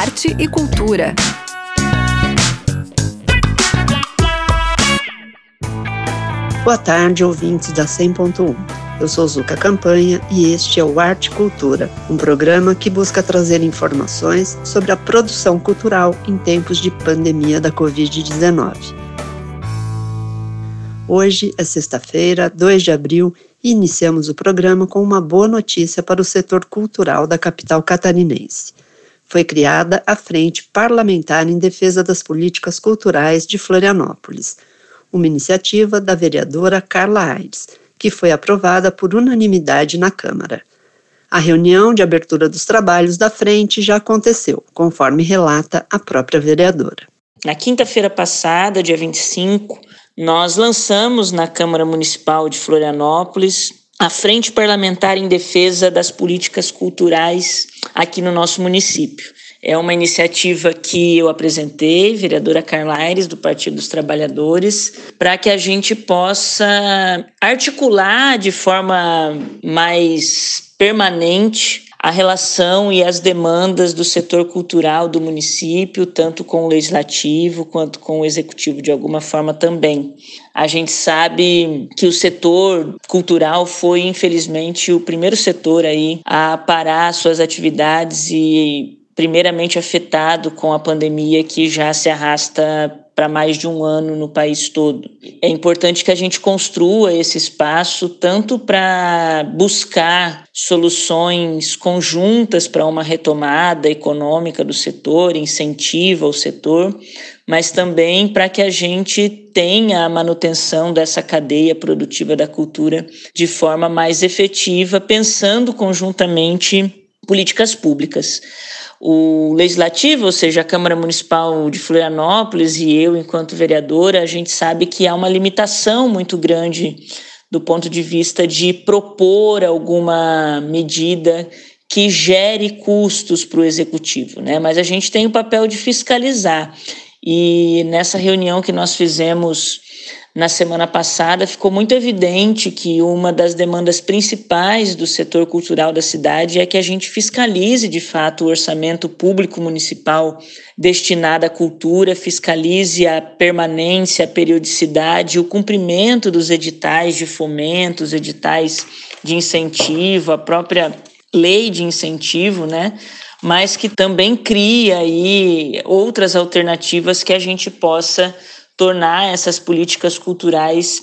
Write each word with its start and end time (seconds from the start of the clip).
arte 0.00 0.34
e 0.38 0.48
cultura. 0.48 1.14
Boa 6.64 6.78
tarde, 6.78 7.22
ouvintes 7.22 7.70
da 7.72 7.84
100.1. 7.84 8.56
Eu 8.98 9.06
sou 9.06 9.28
Zuka 9.28 9.58
Campanha 9.58 10.18
e 10.30 10.54
este 10.54 10.80
é 10.80 10.84
o 10.84 10.98
Arte 10.98 11.30
Cultura, 11.30 11.90
um 12.08 12.16
programa 12.16 12.74
que 12.74 12.88
busca 12.88 13.22
trazer 13.22 13.62
informações 13.62 14.58
sobre 14.64 14.90
a 14.90 14.96
produção 14.96 15.60
cultural 15.60 16.16
em 16.26 16.38
tempos 16.38 16.78
de 16.78 16.90
pandemia 16.90 17.60
da 17.60 17.70
Covid-19. 17.70 18.94
Hoje 21.06 21.52
é 21.58 21.64
sexta-feira, 21.64 22.48
2 22.48 22.82
de 22.82 22.90
abril, 22.90 23.34
e 23.62 23.72
iniciamos 23.72 24.30
o 24.30 24.34
programa 24.34 24.86
com 24.86 25.02
uma 25.02 25.20
boa 25.20 25.46
notícia 25.46 26.02
para 26.02 26.22
o 26.22 26.24
setor 26.24 26.64
cultural 26.64 27.26
da 27.26 27.36
capital 27.36 27.82
catarinense. 27.82 28.72
Foi 29.30 29.44
criada 29.44 30.02
a 30.08 30.16
Frente 30.16 30.68
Parlamentar 30.72 31.48
em 31.48 31.56
Defesa 31.56 32.02
das 32.02 32.20
Políticas 32.20 32.80
Culturais 32.80 33.46
de 33.46 33.58
Florianópolis, 33.58 34.56
uma 35.12 35.24
iniciativa 35.24 36.00
da 36.00 36.16
vereadora 36.16 36.80
Carla 36.80 37.34
Aires, 37.34 37.68
que 37.96 38.10
foi 38.10 38.32
aprovada 38.32 38.90
por 38.90 39.14
unanimidade 39.14 39.96
na 39.98 40.10
Câmara. 40.10 40.62
A 41.30 41.38
reunião 41.38 41.94
de 41.94 42.02
abertura 42.02 42.48
dos 42.48 42.64
trabalhos 42.64 43.16
da 43.16 43.30
frente 43.30 43.80
já 43.80 43.96
aconteceu, 43.96 44.64
conforme 44.74 45.22
relata 45.22 45.86
a 45.88 45.96
própria 46.00 46.40
vereadora. 46.40 47.06
Na 47.44 47.54
quinta-feira 47.54 48.10
passada, 48.10 48.82
dia 48.82 48.96
25, 48.96 49.80
nós 50.18 50.56
lançamos 50.56 51.30
na 51.30 51.46
Câmara 51.46 51.84
Municipal 51.84 52.48
de 52.48 52.58
Florianópolis 52.58 53.74
a 53.96 54.10
Frente 54.10 54.50
Parlamentar 54.50 55.16
em 55.16 55.28
Defesa 55.28 55.88
das 55.88 56.10
Políticas 56.10 56.72
Culturais 56.72 57.66
aqui 57.94 58.22
no 58.22 58.32
nosso 58.32 58.62
município. 58.62 59.32
É 59.62 59.76
uma 59.76 59.92
iniciativa 59.92 60.72
que 60.72 61.18
eu 61.18 61.28
apresentei, 61.28 62.16
vereadora 62.16 62.62
Carla 62.62 62.96
Aires, 62.96 63.26
do 63.26 63.36
Partido 63.36 63.76
dos 63.76 63.88
Trabalhadores, 63.88 64.94
para 65.18 65.36
que 65.36 65.50
a 65.50 65.56
gente 65.58 65.94
possa 65.94 66.66
articular 67.40 68.38
de 68.38 68.50
forma 68.50 69.36
mais 69.62 70.72
permanente 70.78 71.89
a 72.02 72.10
relação 72.10 72.90
e 72.90 73.04
as 73.04 73.20
demandas 73.20 73.92
do 73.92 74.04
setor 74.04 74.46
cultural 74.46 75.06
do 75.06 75.20
município, 75.20 76.06
tanto 76.06 76.42
com 76.42 76.64
o 76.64 76.68
legislativo 76.68 77.66
quanto 77.66 77.98
com 77.98 78.20
o 78.20 78.24
executivo, 78.24 78.80
de 78.80 78.90
alguma 78.90 79.20
forma 79.20 79.52
também. 79.52 80.14
A 80.54 80.66
gente 80.66 80.90
sabe 80.90 81.88
que 81.96 82.06
o 82.06 82.12
setor 82.12 82.96
cultural 83.06 83.66
foi, 83.66 84.00
infelizmente, 84.00 84.92
o 84.92 85.00
primeiro 85.00 85.36
setor 85.36 85.84
aí 85.84 86.20
a 86.24 86.56
parar 86.56 87.12
suas 87.12 87.38
atividades 87.38 88.30
e 88.30 88.98
primeiramente 89.14 89.78
afetado 89.78 90.50
com 90.50 90.72
a 90.72 90.78
pandemia 90.78 91.44
que 91.44 91.68
já 91.68 91.92
se 91.92 92.08
arrasta 92.08 92.98
para 93.20 93.28
mais 93.28 93.58
de 93.58 93.68
um 93.68 93.84
ano 93.84 94.16
no 94.16 94.30
país 94.30 94.70
todo. 94.70 95.10
É 95.42 95.48
importante 95.50 96.02
que 96.02 96.10
a 96.10 96.14
gente 96.14 96.40
construa 96.40 97.12
esse 97.12 97.36
espaço 97.36 98.08
tanto 98.08 98.58
para 98.58 99.44
buscar 99.58 100.44
soluções 100.54 101.76
conjuntas 101.76 102.66
para 102.66 102.86
uma 102.86 103.02
retomada 103.02 103.90
econômica 103.90 104.64
do 104.64 104.72
setor, 104.72 105.36
incentiva 105.36 106.26
o 106.26 106.32
setor, 106.32 106.98
mas 107.46 107.70
também 107.70 108.26
para 108.26 108.48
que 108.48 108.62
a 108.62 108.70
gente 108.70 109.28
tenha 109.52 110.06
a 110.06 110.08
manutenção 110.08 110.90
dessa 110.90 111.20
cadeia 111.20 111.74
produtiva 111.74 112.34
da 112.34 112.46
cultura 112.46 113.06
de 113.34 113.46
forma 113.46 113.86
mais 113.86 114.22
efetiva, 114.22 114.98
pensando 114.98 115.74
conjuntamente 115.74 117.06
políticas 117.26 117.74
públicas 117.74 118.40
o 119.00 119.54
legislativo, 119.54 120.26
ou 120.26 120.32
seja, 120.32 120.60
a 120.60 120.64
Câmara 120.64 120.94
Municipal 120.94 121.70
de 121.70 121.78
Florianópolis 121.78 122.76
e 122.76 122.94
eu, 122.94 123.16
enquanto 123.16 123.56
vereadora, 123.56 124.20
a 124.20 124.26
gente 124.26 124.50
sabe 124.50 124.84
que 124.84 125.06
há 125.06 125.14
uma 125.14 125.28
limitação 125.28 126.06
muito 126.06 126.36
grande 126.36 127.06
do 127.50 127.60
ponto 127.60 127.88
de 127.88 128.02
vista 128.02 128.46
de 128.46 128.74
propor 128.74 129.64
alguma 129.64 130.60
medida 130.60 131.48
que 131.88 132.10
gere 132.10 132.70
custos 132.72 133.44
para 133.44 133.60
o 133.60 133.64
executivo, 133.64 134.40
né? 134.40 134.58
Mas 134.60 134.76
a 134.76 134.82
gente 134.82 135.10
tem 135.10 135.26
o 135.26 135.30
papel 135.30 135.66
de 135.66 135.76
fiscalizar. 135.76 136.76
E 137.24 137.82
nessa 137.84 138.18
reunião 138.18 138.62
que 138.62 138.70
nós 138.70 138.94
fizemos 138.94 139.80
na 140.32 140.48
semana 140.48 140.86
passada, 140.86 141.44
ficou 141.44 141.72
muito 141.72 141.92
evidente 141.92 142.70
que 142.70 143.02
uma 143.02 143.32
das 143.32 143.52
demandas 143.52 144.00
principais 144.00 144.94
do 144.94 145.04
setor 145.04 145.44
cultural 145.46 145.92
da 145.92 146.00
cidade 146.00 146.60
é 146.60 146.66
que 146.66 146.78
a 146.78 146.82
gente 146.82 147.10
fiscalize 147.10 147.88
de 147.88 148.00
fato 148.00 148.44
o 148.44 148.48
orçamento 148.48 149.08
público 149.08 149.60
municipal 149.60 150.38
destinado 150.78 151.46
à 151.46 151.50
cultura, 151.50 152.14
fiscalize 152.14 153.04
a 153.08 153.20
permanência, 153.20 154.24
a 154.24 154.28
periodicidade, 154.28 155.40
o 155.40 155.44
cumprimento 155.44 156.30
dos 156.30 156.48
editais 156.48 157.16
de 157.16 157.26
fomento, 157.26 158.04
os 158.04 158.12
editais 158.12 158.86
de 159.24 159.34
incentivo, 159.34 160.30
a 160.30 160.38
própria 160.38 160.94
lei 161.34 161.70
de 161.70 161.82
incentivo, 161.82 162.66
né? 162.66 162.96
Mas 163.42 163.76
que 163.76 163.88
também 163.88 164.36
cria 164.36 164.98
aí 164.98 165.80
outras 165.84 166.36
alternativas 166.36 167.24
que 167.24 167.32
a 167.32 167.38
gente 167.38 167.68
possa 167.68 168.34
tornar 168.80 169.30
essas 169.30 169.58
políticas 169.58 170.16
culturais 170.16 171.02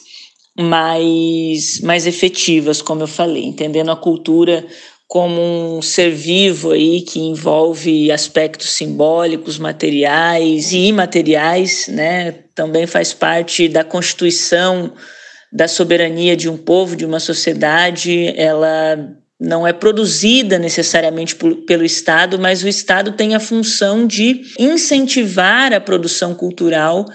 mais, 0.60 1.80
mais 1.82 2.08
efetivas, 2.08 2.82
como 2.82 3.04
eu 3.04 3.08
falei, 3.08 3.44
entendendo 3.44 3.92
a 3.92 3.96
cultura 3.96 4.66
como 5.08 5.78
um 5.78 5.80
ser 5.80 6.10
vivo 6.10 6.72
aí 6.72 7.02
que 7.04 7.20
envolve 7.20 8.12
aspectos 8.12 8.72
simbólicos, 8.72 9.60
materiais 9.60 10.72
e 10.74 10.88
imateriais, 10.88 11.88
né? 11.88 12.32
Também 12.56 12.88
faz 12.88 13.14
parte 13.14 13.70
da 13.70 13.84
constituição 13.84 14.92
da 15.54 15.68
soberania 15.68 16.36
de 16.36 16.50
um 16.50 16.58
povo, 16.58 16.96
de 16.96 17.06
uma 17.06 17.20
sociedade. 17.20 18.34
Ela 18.36 19.16
não 19.40 19.68
é 19.68 19.72
produzida 19.72 20.58
necessariamente 20.58 21.36
pelo 21.36 21.86
Estado, 21.86 22.40
mas 22.40 22.64
o 22.64 22.68
Estado 22.68 23.12
tem 23.12 23.36
a 23.36 23.40
função 23.40 24.08
de 24.08 24.42
incentivar 24.58 25.72
a 25.74 25.80
produção 25.80 26.34
cultural 26.34 27.06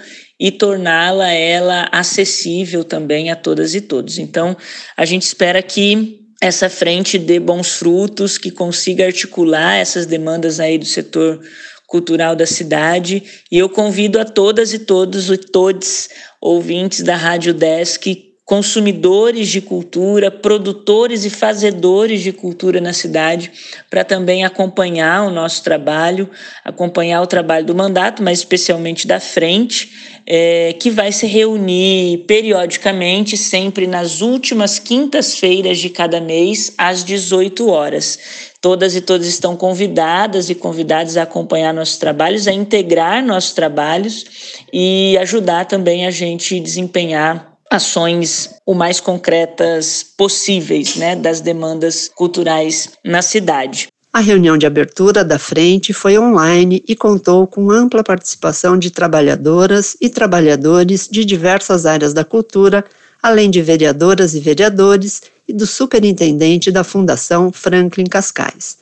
e 0.43 0.51
torná-la 0.51 1.31
ela 1.31 1.87
acessível 1.89 2.83
também 2.83 3.31
a 3.31 3.35
todas 3.35 3.73
e 3.73 3.79
todos. 3.79 4.17
Então, 4.17 4.57
a 4.97 5.05
gente 5.05 5.21
espera 5.21 5.63
que 5.63 6.19
essa 6.41 6.69
frente 6.69 7.17
dê 7.17 7.39
bons 7.39 7.75
frutos, 7.75 8.37
que 8.37 8.51
consiga 8.51 9.05
articular 9.05 9.77
essas 9.77 10.05
demandas 10.05 10.59
aí 10.59 10.77
do 10.77 10.83
setor 10.83 11.39
cultural 11.87 12.35
da 12.35 12.45
cidade. 12.45 13.23
E 13.49 13.57
eu 13.57 13.69
convido 13.69 14.19
a 14.19 14.25
todas 14.25 14.73
e 14.73 14.79
todos 14.79 15.29
e 15.29 15.37
todos 15.37 16.09
ouvintes 16.41 17.03
da 17.03 17.15
Rádio 17.15 17.53
Desk 17.53 18.32
consumidores 18.45 19.47
de 19.47 19.61
cultura, 19.61 20.29
produtores 20.29 21.23
e 21.23 21.29
fazedores 21.29 22.21
de 22.21 22.33
cultura 22.33 22.81
na 22.81 22.91
cidade, 22.91 23.51
para 23.89 24.03
também 24.03 24.43
acompanhar 24.43 25.25
o 25.25 25.31
nosso 25.31 25.63
trabalho, 25.63 26.29
acompanhar 26.63 27.21
o 27.21 27.27
trabalho 27.27 27.65
do 27.65 27.73
mandato, 27.73 28.21
mas 28.21 28.39
especialmente 28.39 29.07
da 29.07 29.19
frente, 29.19 29.91
é, 30.25 30.73
que 30.73 30.89
vai 30.89 31.11
se 31.13 31.25
reunir 31.25 32.25
periodicamente, 32.27 33.37
sempre 33.37 33.87
nas 33.87 34.19
últimas 34.19 34.77
quintas-feiras 34.77 35.79
de 35.79 35.89
cada 35.89 36.19
mês, 36.19 36.73
às 36.77 37.03
18 37.03 37.69
horas. 37.69 38.19
Todas 38.59 38.93
e 38.95 39.01
todos 39.01 39.25
estão 39.25 39.55
convidadas 39.55 40.49
e 40.49 40.55
convidados 40.55 41.15
a 41.15 41.23
acompanhar 41.23 41.73
nossos 41.73 41.97
trabalhos, 41.97 42.47
a 42.47 42.53
integrar 42.53 43.25
nossos 43.25 43.53
trabalhos 43.53 44.25
e 44.71 45.17
ajudar 45.17 45.65
também 45.65 46.05
a 46.05 46.11
gente 46.11 46.59
desempenhar 46.59 47.52
ações 47.73 48.51
o 48.65 48.75
mais 48.75 48.99
concretas 48.99 50.05
possíveis, 50.15 50.95
né, 50.95 51.15
das 51.15 51.41
demandas 51.41 52.09
culturais 52.13 52.91
na 53.03 53.21
cidade. 53.21 53.87
A 54.13 54.19
reunião 54.19 54.55
de 54.55 54.67
abertura 54.67 55.25
da 55.25 55.39
frente 55.39 55.91
foi 55.91 56.19
online 56.19 56.83
e 56.87 56.95
contou 56.95 57.47
com 57.47 57.71
ampla 57.71 58.03
participação 58.03 58.77
de 58.77 58.91
trabalhadoras 58.91 59.97
e 59.99 60.07
trabalhadores 60.07 61.09
de 61.11 61.25
diversas 61.25 61.87
áreas 61.87 62.13
da 62.13 62.23
cultura, 62.23 62.85
além 63.21 63.49
de 63.49 63.59
vereadoras 63.59 64.35
e 64.35 64.39
vereadores 64.39 65.23
e 65.47 65.51
do 65.51 65.65
superintendente 65.65 66.69
da 66.69 66.83
Fundação 66.83 67.51
Franklin 67.51 68.05
Cascais. 68.05 68.77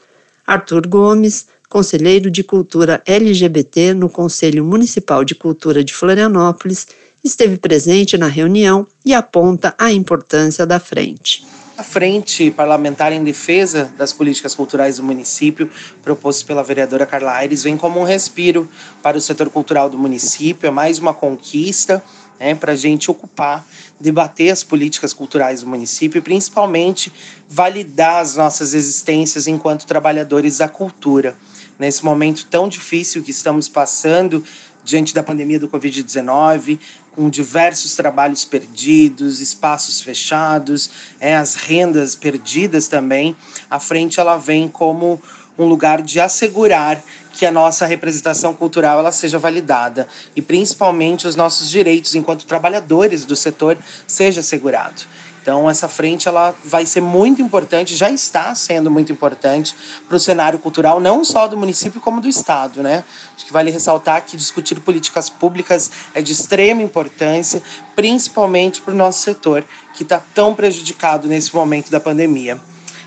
Arthur 0.46 0.86
Gomes, 0.86 1.48
conselheiro 1.70 2.30
de 2.30 2.44
cultura 2.44 3.02
LGBT 3.06 3.94
no 3.94 4.10
Conselho 4.10 4.66
Municipal 4.66 5.24
de 5.24 5.34
Cultura 5.34 5.82
de 5.82 5.94
Florianópolis, 5.94 6.88
esteve 7.24 7.58
presente 7.58 8.18
na 8.18 8.28
reunião 8.28 8.88
e 9.06 9.14
aponta 9.14 9.74
a 9.78 9.92
importância 9.92 10.66
da 10.66 10.80
frente. 10.80 11.46
A 11.78 11.84
Frente 11.84 12.52
Parlamentar 12.52 13.12
em 13.12 13.24
Defesa 13.24 13.92
das 13.98 14.14
Políticas 14.14 14.54
Culturais 14.54 14.98
do 14.98 15.04
município, 15.04 15.70
proposto 16.04 16.46
pela 16.46 16.64
vereadora 16.64 17.06
Carla 17.06 17.32
Aires, 17.32 17.64
vem 17.64 17.76
como 17.76 18.00
um 18.00 18.04
respiro 18.04 18.70
para 19.02 19.18
o 19.18 19.22
setor 19.22 19.50
cultural 19.50 19.90
do 19.90 19.98
município, 19.98 20.68
é 20.68 20.70
mais 20.70 21.00
uma 21.00 21.14
conquista 21.14 22.04
né, 22.40 22.56
para 22.56 22.74
a 22.74 22.76
gente 22.76 23.10
ocupar, 23.10 23.66
debater 24.00 24.52
as 24.52 24.64
políticas 24.64 25.14
culturais 25.14 25.62
do 25.62 25.68
município 25.68 26.18
e 26.20 26.22
principalmente 26.22 27.12
validar 27.48 28.22
as 28.22 28.36
nossas 28.36 28.74
existências 28.74 29.48
enquanto 29.48 29.86
trabalhadores 29.86 30.58
da 30.58 30.68
cultura. 30.68 31.36
nesse 31.80 32.06
momento 32.06 32.46
tão 32.46 32.68
difícil 32.70 33.24
que 33.24 33.32
estamos 33.32 33.68
passando 33.68 34.44
diante 34.84 35.14
da 35.14 35.24
pandemia 35.24 35.60
do 35.60 35.70
Covid-19, 35.70 36.80
com 37.12 37.30
diversos 37.30 37.96
trabalhos 37.96 38.46
perdidos, 38.46 39.40
espaços 39.40 40.02
fechados, 40.02 40.90
é, 41.20 41.36
as 41.36 41.56
rendas 41.56 42.16
perdidas 42.16 42.88
também, 42.88 43.36
a 43.70 43.80
frente 43.80 44.20
ela 44.20 44.38
vem 44.38 44.68
como 44.68 45.22
um 45.58 45.66
lugar 45.66 46.02
de 46.02 46.20
assegurar 46.20 47.02
que 47.34 47.46
a 47.46 47.52
nossa 47.52 47.86
representação 47.86 48.54
cultural 48.54 49.00
ela 49.00 49.12
seja 49.12 49.38
validada 49.38 50.08
e 50.36 50.42
principalmente 50.42 51.28
os 51.28 51.36
nossos 51.36 51.70
direitos 51.70 52.16
enquanto 52.16 52.46
trabalhadores 52.46 53.26
do 53.26 53.36
setor 53.36 53.78
seja 54.08 54.42
assegurado. 54.42 55.04
Então 55.42 55.70
essa 55.70 55.88
frente 55.88 56.28
ela 56.28 56.56
vai 56.64 56.86
ser 56.86 57.02
muito 57.02 57.42
importante, 57.42 57.96
já 57.96 58.10
está 58.10 58.54
sendo 58.54 58.92
muito 58.92 59.12
importante 59.12 59.76
para 60.08 60.16
o 60.16 60.20
cenário 60.20 60.60
cultural 60.60 61.00
não 61.00 61.24
só 61.24 61.48
do 61.48 61.58
município 61.58 62.00
como 62.00 62.22
do 62.22 62.28
estado, 62.28 62.84
né? 62.84 63.04
Acho 63.36 63.46
que 63.46 63.54
vale 63.54 63.72
ressaltar 63.72 64.24
que 64.26 64.38
discutir 64.38 64.80
políticas 64.80 65.30
públicas 65.30 65.92
é 66.14 66.22
de 66.22 66.32
extrema 66.32 66.84
importância, 66.84 67.62
principalmente 67.96 68.82
para 68.82 68.94
o 68.94 68.98
nosso 68.98 69.24
setor 69.24 69.66
que 69.94 70.04
está 70.04 70.22
tão 70.34 70.54
prejudicado 70.54 71.28
nesse 71.28 71.56
momento 71.56 71.90
da 71.90 72.00
pandemia. 72.00 72.60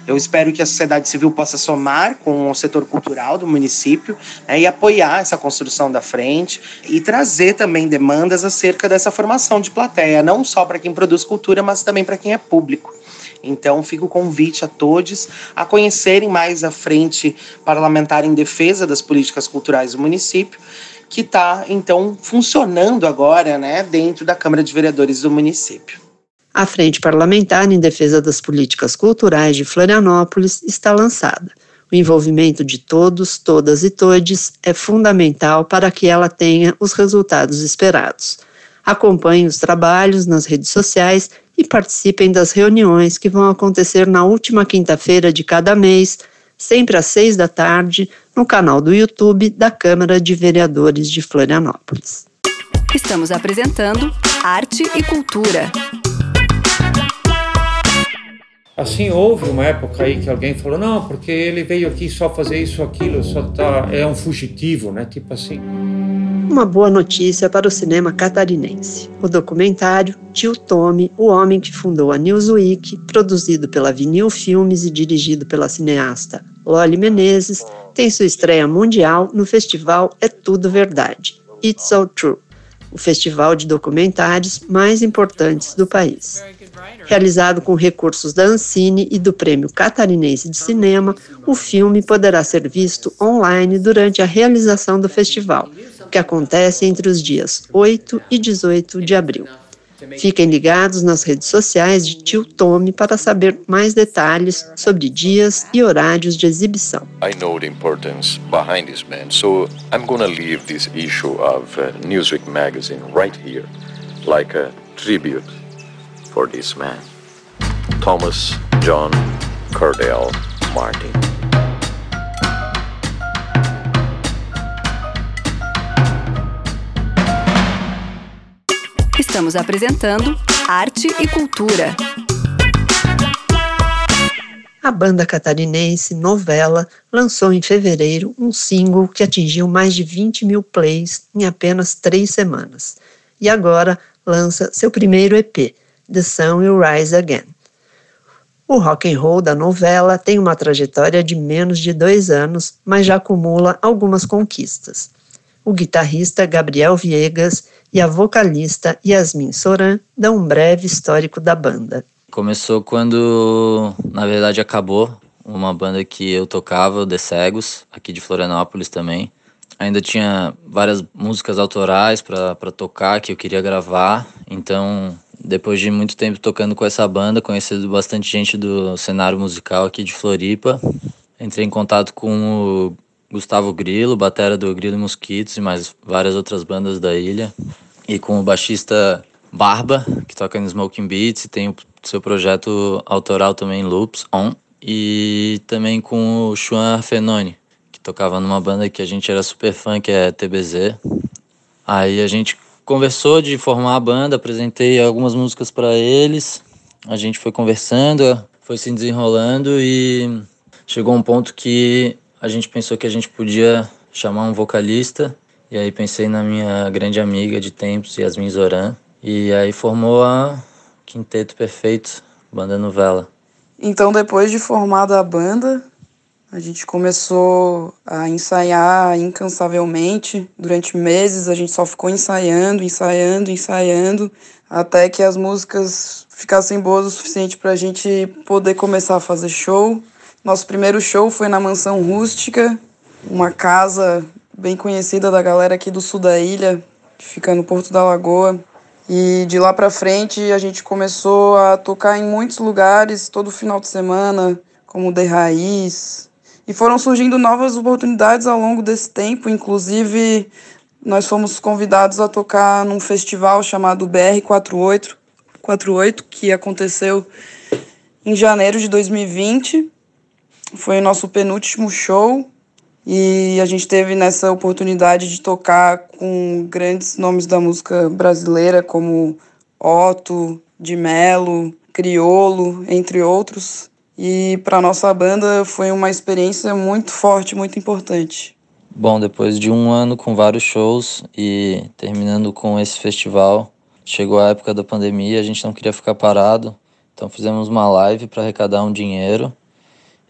Eu 0.07 0.17
espero 0.17 0.53
que 0.53 0.61
a 0.61 0.67
sociedade 0.67 1.09
civil 1.09 1.31
possa 1.31 1.57
somar 1.57 2.17
com 2.17 2.51
o 2.51 2.55
setor 2.55 2.85
cultural 2.85 3.39
do 3.39 3.47
município 3.47 4.17
né, 4.47 4.61
e 4.61 4.67
apoiar 4.67 5.21
essa 5.21 5.39
construção 5.39 5.91
da 5.91 6.03
frente 6.03 6.61
e 6.85 7.01
trazer 7.01 7.55
também 7.55 7.89
demandas 7.89 8.45
acerca 8.45 8.89
dessa 8.89 9.11
formação 9.11 9.61
de 9.61 9.71
plateia, 9.71 10.23
não 10.23 10.45
só 10.45 10.65
para 10.67 10.79
quem 10.79 10.93
produz 10.93 11.25
cultura, 11.25 11.63
mas 11.63 11.83
também 11.83 12.05
para 12.05 12.19
quem 12.19 12.35
é 12.35 12.39
público. 12.39 12.95
Então, 13.43 13.83
fica 13.83 14.05
o 14.05 14.09
convite 14.09 14.65
a 14.65 14.69
todos 14.69 15.29
a 15.55 15.65
conhecerem 15.65 16.29
mais 16.29 16.65
a 16.65 16.71
frente 16.71 17.37
parlamentar 17.65 18.25
em 18.25 18.35
defesa 18.35 18.87
das 18.87 19.03
políticas 19.03 19.47
culturais 19.47 19.93
do 19.93 19.99
município, 19.99 20.59
que 21.09 21.21
está, 21.21 21.65
então, 21.69 22.17
funcionando 22.21 23.07
agora 23.07 23.57
né, 23.59 23.83
dentro 23.83 24.25
da 24.25 24.35
Câmara 24.35 24.65
de 24.65 24.73
Vereadores 24.73 25.21
do 25.21 25.31
município. 25.31 26.04
A 26.55 26.67
Frente 26.67 27.01
Parlamentar 27.01 27.71
em 27.73 27.81
Defesa 27.81 28.23
das 28.23 28.41
Políticas 28.41 28.95
Culturais 28.95 29.57
de 29.57 29.65
Florianópolis 29.65 30.63
está 30.63 30.93
lançada. 30.93 31.51
O 31.91 31.97
envolvimento 31.97 32.65
de 32.65 32.79
todos, 32.79 33.39
todas 33.39 33.83
e 33.83 33.91
todes 33.91 34.53
é 34.63 34.73
fundamental 34.73 35.65
para 35.65 35.91
que 35.91 36.07
ela 36.07 36.29
tenha 36.29 36.73
os 36.79 36.93
resultados 36.93 37.61
esperados. 37.61 38.39
Acompanhem 38.87 39.47
os 39.47 39.59
trabalhos 39.59 40.27
nas 40.27 40.47
redes 40.47 40.71
sociais 40.71 41.29
e 41.59 41.65
participem 41.65 42.31
das 42.31 42.53
reuniões 42.53 43.19
que 43.19 43.29
vão 43.29 43.51
acontecer 43.51 44.07
na 44.07 44.25
última 44.25 44.65
quinta-feira 44.65 45.33
de 45.33 45.43
cada 45.43 45.75
mês, 45.75 46.21
sempre 46.57 46.97
às 46.97 47.07
seis 47.07 47.37
da 47.37 47.49
tarde, 47.49 48.09
no 48.37 48.47
canal 48.47 48.81
do 48.81 48.95
YouTube 48.95 49.51
da 49.51 49.73
Câmara 49.73 50.21
de 50.21 50.37
Vereadores 50.37 51.11
de 51.11 51.21
Florianópolis. 51.21 52.27
Estamos 52.95 53.33
apresentando 53.33 54.15
Arte 54.45 54.85
e 54.95 55.03
Cultura. 55.03 55.73
Assim, 58.77 59.09
houve 59.09 59.49
uma 59.49 59.65
época 59.65 60.03
aí 60.03 60.21
que 60.21 60.29
alguém 60.29 60.53
falou, 60.55 60.77
não, 60.77 61.07
porque 61.07 61.31
ele 61.31 61.63
veio 61.63 61.87
aqui 61.87 62.09
só 62.09 62.29
fazer 62.29 62.61
isso, 62.61 62.83
aquilo, 62.83 63.23
só 63.23 63.43
tá, 63.43 63.89
é 63.93 64.05
um 64.05 64.17
fugitivo, 64.17 64.91
né? 64.91 65.05
Tipo 65.05 65.33
assim. 65.33 65.61
Uma 66.51 66.67
boa 66.67 66.91
notícia 66.91 67.49
para 67.49 67.69
o 67.69 67.71
cinema 67.71 68.13
catarinense. 68.13 69.09
O 69.23 69.29
documentário 69.29 70.17
Tio 70.33 70.57
Tommy, 70.57 71.13
o 71.17 71.27
homem 71.27 71.61
que 71.61 71.73
fundou 71.73 72.11
a 72.11 72.19
Newsweek, 72.19 72.99
produzido 73.07 73.69
pela 73.69 73.93
Vinil 73.93 74.29
Filmes 74.29 74.85
e 74.85 74.91
dirigido 74.91 75.47
pela 75.47 75.69
cineasta 75.69 76.45
Loli 76.67 76.97
Menezes, 76.97 77.65
tem 77.95 78.11
sua 78.11 78.27
estreia 78.27 78.67
mundial 78.67 79.31
no 79.33 79.47
festival 79.47 80.11
É 80.21 80.27
Tudo 80.29 80.69
Verdade. 80.69 81.41
It's 81.63 81.93
All 81.93 82.09
True 82.09 82.39
o 82.95 82.99
festival 82.99 83.57
de 83.57 83.67
documentários 83.67 84.61
mais 84.69 85.03
importantes 85.03 85.75
do 85.75 85.85
país. 85.85 86.45
Realizado 87.07 87.61
com 87.61 87.75
recursos 87.75 88.33
da 88.33 88.45
Ancine 88.45 89.09
e 89.11 89.19
do 89.19 89.33
Prêmio 89.33 89.69
Catarinense 89.69 90.49
de 90.49 90.57
Cinema, 90.57 91.15
o 91.45 91.57
filme 91.57 92.01
poderá 92.01 92.45
ser 92.45 92.69
visto 92.69 93.13
online 93.21 93.81
durante 93.81 94.23
a 94.23 94.25
realização 94.25 95.01
do 95.01 95.09
festival, 95.09 95.69
que 96.09 96.19
acontece 96.19 96.87
entre 96.87 97.09
os 97.09 97.21
dias 97.21 97.65
8 97.73 98.23
e 98.31 98.39
18 98.39 99.03
de 99.03 99.15
abril. 99.17 99.47
Fiquem 100.19 100.47
ligados 100.47 101.03
nas 101.03 101.23
redes 101.23 101.49
sociais 101.49 102.07
de 102.07 102.17
Tio 102.17 102.45
Tome 102.45 102.93
para 102.93 103.17
saber 103.17 103.61
mais 103.67 103.95
detalhes 103.95 104.67
sobre 104.77 105.09
dias 105.09 105.67
e 105.73 105.83
horários 105.83 106.37
de 106.37 106.47
exibição. 106.47 107.07
I 107.23 107.35
know 107.39 107.59
the 107.59 107.67
importance 107.67 108.39
behind 108.51 108.87
this 108.87 109.05
man, 109.09 109.31
so 109.31 109.69
I'm 109.93 110.07
gonna 110.07 110.27
leave 110.27 110.67
this 110.67 110.89
issue 110.95 111.35
of 111.41 111.79
uh, 111.79 111.93
Newsweek 112.07 112.47
magazine 112.49 113.01
right 113.13 113.37
here, 113.37 113.65
like 114.27 114.57
a 114.57 114.71
tribute 114.97 115.45
for 116.33 116.47
this 116.47 116.77
man, 116.77 116.99
Thomas 118.01 118.55
John 118.81 119.11
Cordell 119.73 120.31
Martin. 120.75 121.13
Estamos 129.35 129.57
apresentando 129.57 130.39
Arte 130.69 131.09
e 131.09 131.27
Cultura. 131.27 131.97
A 134.81 134.93
banda 134.93 135.27
catarinense 135.27 136.15
Novela 136.15 136.87
lançou 137.13 137.53
em 137.53 137.61
fevereiro 137.61 138.33
um 138.39 138.53
single 138.53 139.09
que 139.09 139.25
atingiu 139.25 139.67
mais 139.67 139.93
de 139.93 140.05
20 140.05 140.45
mil 140.45 140.63
plays 140.63 141.25
em 141.35 141.45
apenas 141.45 141.97
três 141.97 142.31
semanas. 142.31 142.97
E 143.41 143.49
agora 143.49 143.99
lança 144.25 144.71
seu 144.73 144.89
primeiro 144.89 145.35
EP, 145.35 145.75
The 146.09 146.23
Sun 146.23 146.59
Will 146.59 146.79
Rise 146.79 147.17
Again. 147.17 147.43
O 148.69 148.79
rock 148.79 149.13
and 149.13 149.19
roll 149.19 149.43
da 149.43 149.57
novela 149.57 150.17
tem 150.17 150.39
uma 150.39 150.55
trajetória 150.55 151.25
de 151.25 151.35
menos 151.35 151.81
de 151.81 151.93
dois 151.93 152.31
anos, 152.31 152.75
mas 152.85 153.05
já 153.05 153.17
acumula 153.17 153.81
algumas 153.83 154.25
conquistas 154.25 155.11
o 155.65 155.73
guitarrista 155.73 156.45
Gabriel 156.47 156.97
Viegas 156.97 157.69
e 157.93 158.01
a 158.01 158.07
vocalista 158.07 158.99
Yasmin 159.05 159.53
Soran 159.53 159.99
dão 160.17 160.37
um 160.37 160.47
breve 160.47 160.87
histórico 160.87 161.41
da 161.41 161.55
banda. 161.55 162.05
Começou 162.31 162.83
quando, 162.83 163.95
na 164.13 164.27
verdade, 164.27 164.61
acabou 164.61 165.17
uma 165.45 165.73
banda 165.73 166.05
que 166.05 166.31
eu 166.33 166.47
tocava, 166.47 167.01
o 167.01 167.07
The 167.07 167.19
Cegos, 167.19 167.85
aqui 167.93 168.13
de 168.13 168.21
Florianópolis 168.21 168.89
também. 168.89 169.31
Ainda 169.79 170.01
tinha 170.01 170.55
várias 170.67 171.05
músicas 171.15 171.59
autorais 171.59 172.23
para 172.23 172.73
tocar 172.77 173.21
que 173.21 173.33
eu 173.33 173.37
queria 173.37 173.61
gravar, 173.61 174.27
então 174.49 175.17
depois 175.39 175.79
de 175.79 175.91
muito 175.91 176.17
tempo 176.17 176.39
tocando 176.41 176.75
com 176.75 176.85
essa 176.85 177.07
banda, 177.07 177.43
conhecendo 177.43 177.89
bastante 177.89 178.31
gente 178.31 178.57
do 178.57 178.97
cenário 178.97 179.39
musical 179.39 179.85
aqui 179.85 180.03
de 180.03 180.13
Floripa, 180.13 180.81
entrei 181.39 181.67
em 181.67 181.71
contato 181.71 182.15
com 182.15 182.89
o 182.89 182.97
Gustavo 183.35 183.73
Grilo, 183.73 184.17
batera 184.17 184.57
do 184.57 184.73
Grilo 184.73 184.97
Mosquitos 184.97 185.57
e 185.57 185.61
mais 185.61 185.93
várias 186.07 186.37
outras 186.37 186.63
bandas 186.63 187.01
da 187.01 187.17
ilha. 187.17 187.53
E 188.07 188.17
com 188.17 188.39
o 188.39 188.45
baixista 188.45 189.25
Barba, 189.53 190.07
que 190.29 190.37
toca 190.37 190.61
no 190.61 190.69
Smoking 190.69 191.09
Beats 191.09 191.45
e 191.45 191.49
tem 191.49 191.69
o 191.69 191.77
seu 192.05 192.21
projeto 192.21 193.03
autoral 193.05 193.53
também, 193.53 193.83
Loops 193.83 194.25
On. 194.33 194.53
E 194.81 195.61
também 195.67 196.01
com 196.01 196.51
o 196.51 196.55
Juan 196.55 197.03
Fenoni, 197.03 197.57
que 197.91 197.99
tocava 197.99 198.39
numa 198.39 198.61
banda 198.61 198.89
que 198.89 199.03
a 199.03 199.07
gente 199.07 199.29
era 199.29 199.43
super 199.43 199.73
fã, 199.73 200.01
que 200.01 200.13
é 200.13 200.31
TBZ. 200.31 200.95
Aí 201.85 202.21
a 202.21 202.29
gente 202.29 202.57
conversou 202.85 203.43
de 203.43 203.59
formar 203.59 203.97
a 203.97 204.01
banda, 204.01 204.37
apresentei 204.37 205.03
algumas 205.03 205.35
músicas 205.35 205.73
para 205.73 205.93
eles. 205.95 206.63
A 207.09 207.17
gente 207.17 207.41
foi 207.41 207.51
conversando, 207.51 208.45
foi 208.61 208.79
se 208.79 208.93
desenrolando 208.93 209.81
e 209.81 210.41
chegou 210.87 211.15
um 211.15 211.23
ponto 211.23 211.53
que 211.53 212.17
a 212.45 212.49
gente 212.49 212.69
pensou 212.69 212.99
que 212.99 213.07
a 213.07 213.11
gente 213.11 213.27
podia 213.27 213.89
chamar 214.13 214.43
um 214.43 214.53
vocalista. 214.53 215.35
E 215.71 215.79
aí 215.79 215.91
pensei 215.91 216.29
na 216.29 216.43
minha 216.43 216.91
grande 216.91 217.19
amiga 217.19 217.59
de 217.59 217.71
tempos, 217.71 218.19
Yasmin 218.19 218.51
Zoran. 218.51 218.95
E 219.23 219.51
aí 219.51 219.73
formou 219.73 220.23
a 220.23 220.63
Quinteto 221.07 221.57
Perfeito, 221.57 222.23
banda 222.53 222.77
novela. 222.77 223.31
Então, 223.79 224.13
depois 224.13 224.51
de 224.51 224.59
formada 224.59 225.19
a 225.19 225.23
banda, 225.23 225.83
a 226.53 226.61
gente 226.61 226.85
começou 226.85 227.95
a 228.05 228.29
ensaiar 228.29 229.19
incansavelmente. 229.19 230.47
Durante 230.59 230.99
meses 230.99 231.49
a 231.49 231.55
gente 231.55 231.73
só 231.73 231.87
ficou 231.87 232.11
ensaiando, 232.11 232.83
ensaiando, 232.83 233.51
ensaiando, 233.51 234.31
até 234.69 235.09
que 235.09 235.23
as 235.23 235.35
músicas 235.35 236.27
ficassem 236.29 236.79
boas 236.79 237.07
o 237.07 237.11
suficiente 237.11 237.57
para 237.57 237.71
a 237.71 237.77
gente 237.77 238.27
poder 238.45 238.75
começar 238.75 239.17
a 239.17 239.21
fazer 239.21 239.49
show. 239.49 240.03
Nosso 240.45 240.67
primeiro 240.67 241.01
show 241.01 241.31
foi 241.31 241.49
na 241.49 241.59
Mansão 241.59 242.03
Rústica, 242.03 242.79
uma 243.31 243.51
casa 243.51 244.23
bem 244.53 244.77
conhecida 244.77 245.31
da 245.31 245.41
galera 245.41 245.75
aqui 245.75 245.91
do 245.91 246.03
sul 246.03 246.21
da 246.21 246.39
ilha, 246.39 246.85
que 247.17 247.25
fica 247.25 247.55
no 247.55 247.65
Porto 247.65 247.91
da 247.91 248.05
Lagoa. 248.05 248.61
E 249.09 249.47
de 249.49 249.59
lá 249.59 249.73
para 249.73 249.89
frente 249.89 250.53
a 250.53 250.59
gente 250.59 250.83
começou 250.83 251.57
a 251.57 251.79
tocar 251.79 252.19
em 252.19 252.25
muitos 252.25 252.59
lugares 252.59 253.31
todo 253.31 253.51
final 253.51 253.81
de 253.81 253.89
semana, 253.89 254.61
como 254.85 255.15
The 255.15 255.25
Raiz, 255.25 256.29
E 256.69 256.75
foram 256.75 256.99
surgindo 256.99 257.39
novas 257.39 257.75
oportunidades 257.75 258.47
ao 258.47 258.61
longo 258.61 258.83
desse 258.83 259.09
tempo, 259.09 259.49
inclusive 259.49 260.51
nós 261.03 261.27
fomos 261.27 261.59
convidados 261.59 262.21
a 262.21 262.29
tocar 262.29 262.85
num 262.85 263.01
festival 263.01 263.63
chamado 263.63 264.07
BR 264.07 264.43
48, 264.45 265.17
48 265.63 266.25
que 266.25 266.53
aconteceu 266.53 267.27
em 268.27 268.37
janeiro 268.37 268.79
de 268.79 268.89
2020. 268.89 269.94
Foi 270.75 270.99
o 270.99 271.03
nosso 271.03 271.29
penúltimo 271.29 271.89
show 271.89 272.45
e 273.07 273.59
a 273.61 273.67
gente 273.67 273.87
teve 273.87 274.15
nessa 274.15 274.51
oportunidade 274.51 275.29
de 275.29 275.41
tocar 275.41 276.09
com 276.19 276.67
grandes 276.69 277.17
nomes 277.17 277.47
da 277.47 277.61
música 277.61 278.09
brasileira, 278.09 278.83
como 278.83 279.39
Otto, 279.79 280.61
de 280.81 280.97
Melo, 280.97 281.73
Criolo, 281.93 282.85
entre 282.89 283.23
outros. 283.23 283.91
E 284.17 284.59
para 284.65 284.81
nossa 284.81 285.13
banda 285.13 285.65
foi 285.65 285.91
uma 285.93 286.11
experiência 286.11 286.75
muito 286.75 287.11
forte, 287.13 287.55
muito 287.55 287.79
importante. 287.79 288.57
Bom, 288.91 289.21
depois 289.21 289.59
de 289.59 289.71
um 289.71 289.91
ano 289.91 290.17
com 290.17 290.35
vários 290.35 290.63
shows 290.63 291.25
e 291.37 291.85
terminando 291.97 292.53
com 292.53 292.79
esse 292.79 292.99
festival, 292.99 293.73
chegou 294.05 294.39
a 294.39 294.51
época 294.51 294.73
da 294.73 294.85
pandemia, 294.85 295.41
a 295.41 295.43
gente 295.43 295.65
não 295.65 295.73
queria 295.73 295.93
ficar 295.93 296.15
parado, 296.15 296.77
então 297.13 297.29
fizemos 297.29 297.69
uma 297.69 297.89
live 297.89 298.29
para 298.29 298.43
arrecadar 298.43 298.85
um 298.85 298.93
dinheiro 298.93 299.53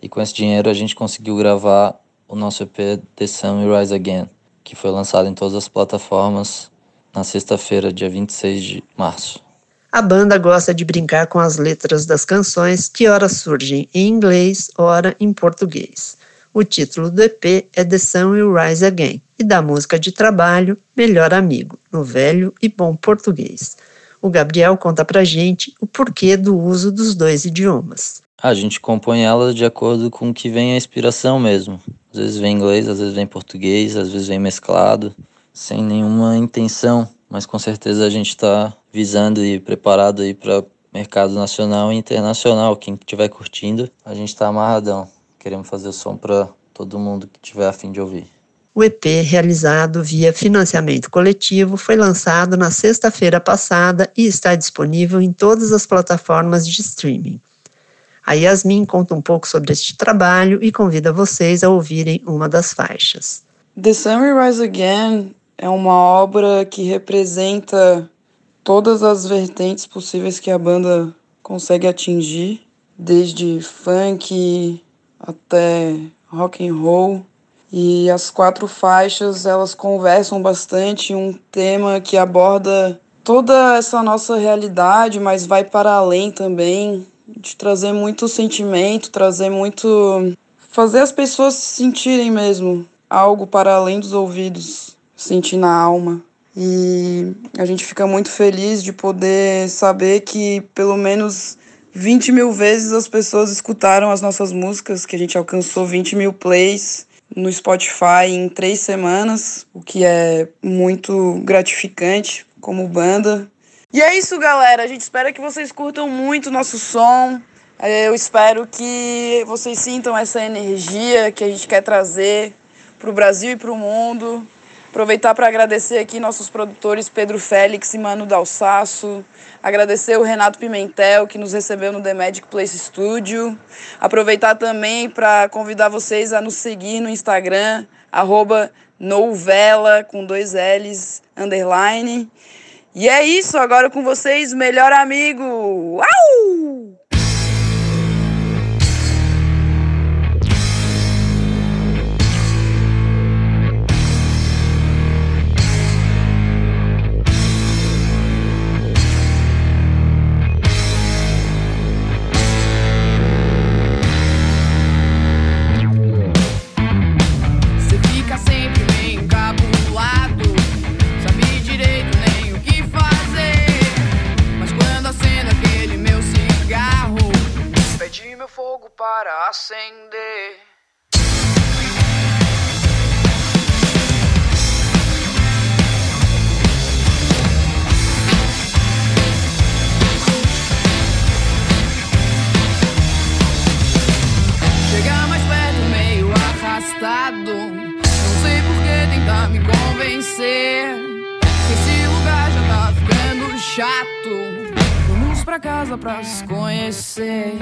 e 0.04 0.08
com 0.08 0.20
esse 0.20 0.34
dinheiro 0.34 0.68
a 0.68 0.74
gente 0.74 0.94
conseguiu 0.94 1.34
gravar 1.34 1.98
o 2.28 2.36
nosso 2.36 2.62
EP 2.62 3.02
The 3.16 3.26
Sun 3.26 3.60
Will 3.60 3.74
Rise 3.74 3.94
Again, 3.94 4.28
que 4.62 4.76
foi 4.76 4.90
lançado 4.90 5.26
em 5.26 5.32
todas 5.32 5.54
as 5.54 5.66
plataformas 5.66 6.70
na 7.14 7.24
sexta-feira, 7.24 7.90
dia 7.90 8.10
26 8.10 8.62
de 8.62 8.84
março. 8.98 9.40
A 9.90 10.02
banda 10.02 10.36
gosta 10.36 10.74
de 10.74 10.84
brincar 10.84 11.26
com 11.26 11.38
as 11.38 11.56
letras 11.56 12.04
das 12.04 12.22
canções, 12.22 12.86
que 12.86 13.08
ora 13.08 13.30
surgem 13.30 13.88
em 13.94 14.08
inglês, 14.08 14.70
ora 14.76 15.16
em 15.18 15.32
português. 15.32 16.18
O 16.52 16.62
título 16.62 17.10
do 17.10 17.22
EP 17.22 17.70
é 17.72 17.82
The 17.82 17.96
Sun 17.96 18.32
Will 18.32 18.54
Rise 18.54 18.84
Again 18.84 19.22
e 19.38 19.42
da 19.42 19.62
música 19.62 19.98
de 19.98 20.12
trabalho 20.12 20.76
Melhor 20.94 21.32
Amigo, 21.32 21.78
no 21.90 22.04
velho 22.04 22.52
e 22.60 22.68
bom 22.68 22.94
português. 22.94 23.78
O 24.20 24.28
Gabriel 24.28 24.76
conta 24.76 25.02
pra 25.02 25.24
gente 25.24 25.72
o 25.80 25.86
porquê 25.86 26.36
do 26.36 26.58
uso 26.58 26.92
dos 26.92 27.14
dois 27.14 27.46
idiomas. 27.46 28.23
A 28.42 28.52
gente 28.54 28.80
compõe 28.80 29.22
ela 29.22 29.54
de 29.54 29.64
acordo 29.64 30.10
com 30.10 30.30
o 30.30 30.34
que 30.34 30.48
vem 30.48 30.72
a 30.72 30.76
inspiração 30.76 31.38
mesmo. 31.38 31.80
Às 32.12 32.18
vezes 32.18 32.36
vem 32.36 32.56
inglês, 32.56 32.88
às 32.88 32.98
vezes 32.98 33.14
vem 33.14 33.26
português, 33.26 33.96
às 33.96 34.10
vezes 34.10 34.28
vem 34.28 34.38
mesclado, 34.38 35.14
sem 35.52 35.82
nenhuma 35.82 36.36
intenção 36.36 37.08
mas 37.34 37.46
com 37.46 37.58
certeza 37.58 38.06
a 38.06 38.10
gente 38.10 38.28
está 38.28 38.72
visando 38.92 39.44
e 39.44 39.58
preparado 39.58 40.22
aí 40.22 40.32
para 40.32 40.64
mercado 40.92 41.34
nacional 41.34 41.92
e 41.92 41.96
internacional. 41.96 42.76
Quem 42.76 42.94
estiver 42.94 43.28
curtindo, 43.28 43.90
a 44.04 44.14
gente 44.14 44.28
está 44.28 44.46
amarradão. 44.46 45.08
Queremos 45.36 45.68
fazer 45.68 45.88
o 45.88 45.92
som 45.92 46.16
para 46.16 46.48
todo 46.72 46.96
mundo 46.96 47.26
que 47.26 47.40
tiver 47.40 47.66
afim 47.66 47.90
de 47.90 48.00
ouvir. 48.00 48.28
O 48.72 48.84
EP, 48.84 49.04
realizado 49.24 50.00
via 50.00 50.32
financiamento 50.32 51.10
coletivo, 51.10 51.76
foi 51.76 51.96
lançado 51.96 52.56
na 52.56 52.70
sexta-feira 52.70 53.40
passada 53.40 54.08
e 54.16 54.26
está 54.26 54.54
disponível 54.54 55.20
em 55.20 55.32
todas 55.32 55.72
as 55.72 55.84
plataformas 55.84 56.64
de 56.64 56.80
streaming. 56.82 57.40
A 58.26 58.32
Yasmin 58.32 58.84
conta 58.84 59.14
um 59.14 59.20
pouco 59.20 59.46
sobre 59.46 59.72
este 59.72 59.96
trabalho 59.96 60.58
e 60.62 60.72
convida 60.72 61.12
vocês 61.12 61.62
a 61.62 61.68
ouvirem 61.68 62.22
uma 62.26 62.48
das 62.48 62.72
faixas. 62.72 63.42
The 63.80 63.92
Sun 63.92 64.40
Rise 64.40 64.62
Again 64.62 65.34
é 65.58 65.68
uma 65.68 65.92
obra 65.92 66.64
que 66.64 66.82
representa 66.84 68.10
todas 68.62 69.02
as 69.02 69.26
vertentes 69.26 69.86
possíveis 69.86 70.40
que 70.40 70.50
a 70.50 70.58
banda 70.58 71.14
consegue 71.42 71.86
atingir, 71.86 72.62
desde 72.96 73.60
funk 73.60 74.82
até 75.20 75.96
rock 76.26 76.66
and 76.66 76.74
roll. 76.74 77.26
E 77.70 78.08
as 78.10 78.30
quatro 78.30 78.68
faixas, 78.68 79.46
elas 79.46 79.74
conversam 79.74 80.40
bastante, 80.40 81.14
um 81.14 81.32
tema 81.50 82.00
que 82.00 82.16
aborda 82.16 83.00
toda 83.22 83.76
essa 83.76 84.02
nossa 84.02 84.36
realidade, 84.36 85.18
mas 85.18 85.46
vai 85.46 85.64
para 85.64 85.92
além 85.92 86.30
também, 86.30 87.06
de 87.26 87.56
trazer 87.56 87.92
muito 87.92 88.28
sentimento, 88.28 89.10
trazer 89.10 89.50
muito 89.50 90.36
fazer 90.70 90.98
as 90.98 91.12
pessoas 91.12 91.54
se 91.54 91.76
sentirem 91.76 92.30
mesmo 92.30 92.86
algo 93.08 93.46
para 93.46 93.74
além 93.74 94.00
dos 94.00 94.12
ouvidos 94.12 94.96
sentir 95.16 95.56
na 95.56 95.72
alma. 95.72 96.20
E 96.56 97.32
a 97.58 97.64
gente 97.64 97.84
fica 97.84 98.06
muito 98.06 98.30
feliz 98.30 98.82
de 98.82 98.92
poder 98.92 99.68
saber 99.68 100.20
que 100.20 100.62
pelo 100.74 100.96
menos 100.96 101.56
20 101.92 102.32
mil 102.32 102.52
vezes 102.52 102.92
as 102.92 103.08
pessoas 103.08 103.50
escutaram 103.50 104.10
as 104.10 104.20
nossas 104.20 104.52
músicas, 104.52 105.06
que 105.06 105.14
a 105.14 105.18
gente 105.18 105.38
alcançou 105.38 105.86
20 105.86 106.16
mil 106.16 106.32
plays 106.32 107.06
no 107.34 107.50
Spotify 107.52 108.26
em 108.28 108.48
três 108.48 108.80
semanas, 108.80 109.66
o 109.72 109.80
que 109.80 110.04
é 110.04 110.48
muito 110.62 111.40
gratificante 111.44 112.46
como 112.60 112.88
banda. 112.88 113.48
E 113.94 114.02
é 114.02 114.18
isso, 114.18 114.36
galera. 114.40 114.82
A 114.82 114.88
gente 114.88 115.02
espera 115.02 115.32
que 115.32 115.40
vocês 115.40 115.70
curtam 115.70 116.08
muito 116.08 116.48
o 116.48 116.50
nosso 116.50 116.80
som. 116.80 117.40
É, 117.78 118.08
eu 118.08 118.12
espero 118.12 118.66
que 118.66 119.44
vocês 119.46 119.78
sintam 119.78 120.18
essa 120.18 120.44
energia 120.44 121.30
que 121.30 121.44
a 121.44 121.48
gente 121.48 121.68
quer 121.68 121.80
trazer 121.80 122.52
para 122.98 123.08
o 123.08 123.12
Brasil 123.12 123.52
e 123.52 123.56
para 123.56 123.70
o 123.70 123.76
mundo. 123.76 124.44
Aproveitar 124.90 125.32
para 125.32 125.46
agradecer 125.46 125.98
aqui 125.98 126.18
nossos 126.18 126.50
produtores 126.50 127.08
Pedro 127.08 127.38
Félix 127.38 127.94
e 127.94 127.98
Mano 127.98 128.26
Dalsaço. 128.26 129.24
Agradecer 129.62 130.18
o 130.18 130.22
Renato 130.22 130.58
Pimentel, 130.58 131.28
que 131.28 131.38
nos 131.38 131.52
recebeu 131.52 131.92
no 131.92 132.02
The 132.02 132.14
Magic 132.14 132.48
Place 132.48 132.76
Studio. 132.76 133.56
Aproveitar 134.00 134.56
também 134.56 135.08
para 135.08 135.48
convidar 135.48 135.88
vocês 135.88 136.32
a 136.32 136.40
nos 136.40 136.54
seguir 136.54 136.98
no 136.98 137.08
Instagram, 137.08 137.86
novela, 138.98 140.02
com 140.02 140.24
dois 140.24 140.52
L's, 140.52 141.22
underline. 141.36 142.28
E 142.94 143.08
é 143.08 143.24
isso, 143.24 143.58
agora 143.58 143.90
com 143.90 144.04
vocês, 144.04 144.54
melhor 144.54 144.92
amigo. 144.92 145.42
Uau! 145.42 146.73
Acender. 179.54 180.58
Chegar 194.90 195.28
mais 195.28 195.42
perto, 195.42 195.82
meio 195.90 196.32
arrastado. 196.32 197.44
Não 197.44 198.42
sei 198.42 198.60
por 198.62 198.76
que 198.82 198.96
tentar 199.14 199.48
me 199.50 199.60
convencer. 199.60 200.96
Esse 201.72 202.06
lugar 202.08 202.50
já 202.50 202.62
tá 202.68 202.92
ficando 202.92 203.58
chato. 203.58 204.34
Vamos 205.08 205.44
pra 205.44 205.60
casa 205.60 205.96
pra 205.96 206.24
se 206.24 206.44
conhecer. 206.44 207.56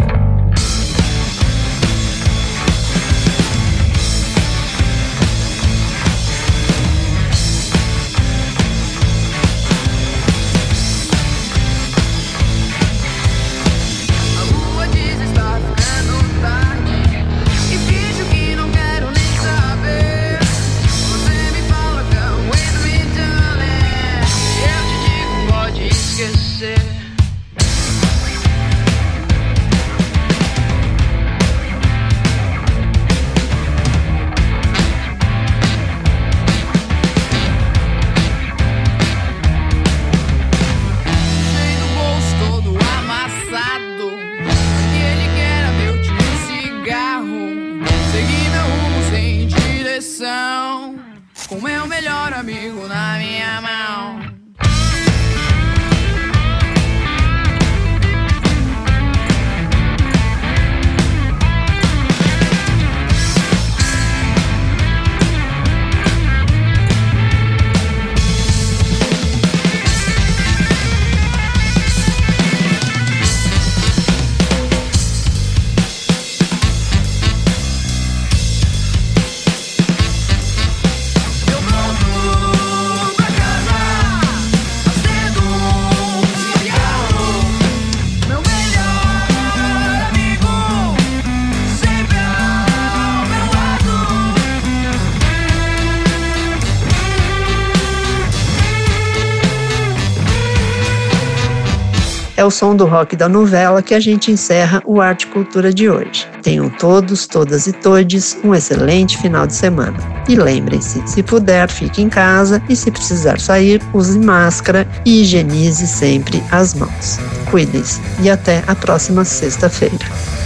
É 102.37 102.45
o 102.45 102.51
som 102.51 102.75
do 102.75 102.87
rock 102.87 103.15
da 103.15 103.29
novela 103.29 103.83
que 103.83 103.95
a 103.95 104.01
gente 104.01 104.31
encerra 104.31 104.83
o 104.87 105.01
Arte 105.01 105.27
Cultura 105.27 105.73
de 105.73 105.89
hoje. 105.89 106.27
Tenham 106.43 106.71
todos, 106.71 107.27
todas 107.27 107.67
e 107.67 107.73
todes 107.73 108.39
um 108.43 108.55
excelente 108.55 109.19
final 109.19 109.47
de 109.47 109.55
semana. 109.55 109.99
E 110.29 110.35
lembrem-se, 110.35 111.03
se 111.07 111.23
puder, 111.23 111.69
fique 111.69 112.01
em 112.01 112.09
casa 112.09 112.63
e 112.69 112.75
se 112.75 112.91
precisar 112.91 113.39
sair, 113.39 113.83
use 113.93 114.19
máscara 114.19 114.89
e 115.05 115.21
higienize 115.23 115.87
sempre 115.87 116.43
as 116.51 116.75
mãos. 116.75 117.19
Cuidem-se 117.51 118.01
e 118.21 118.31
até 118.31 118.63
a 118.67 118.75
próxima 118.75 119.25
sexta-feira. 119.25 120.42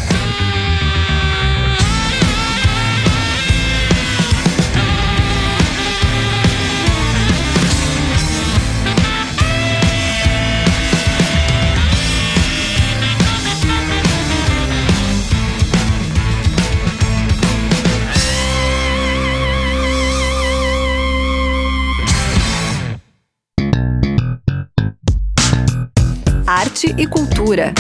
Cultura. 27.47 27.73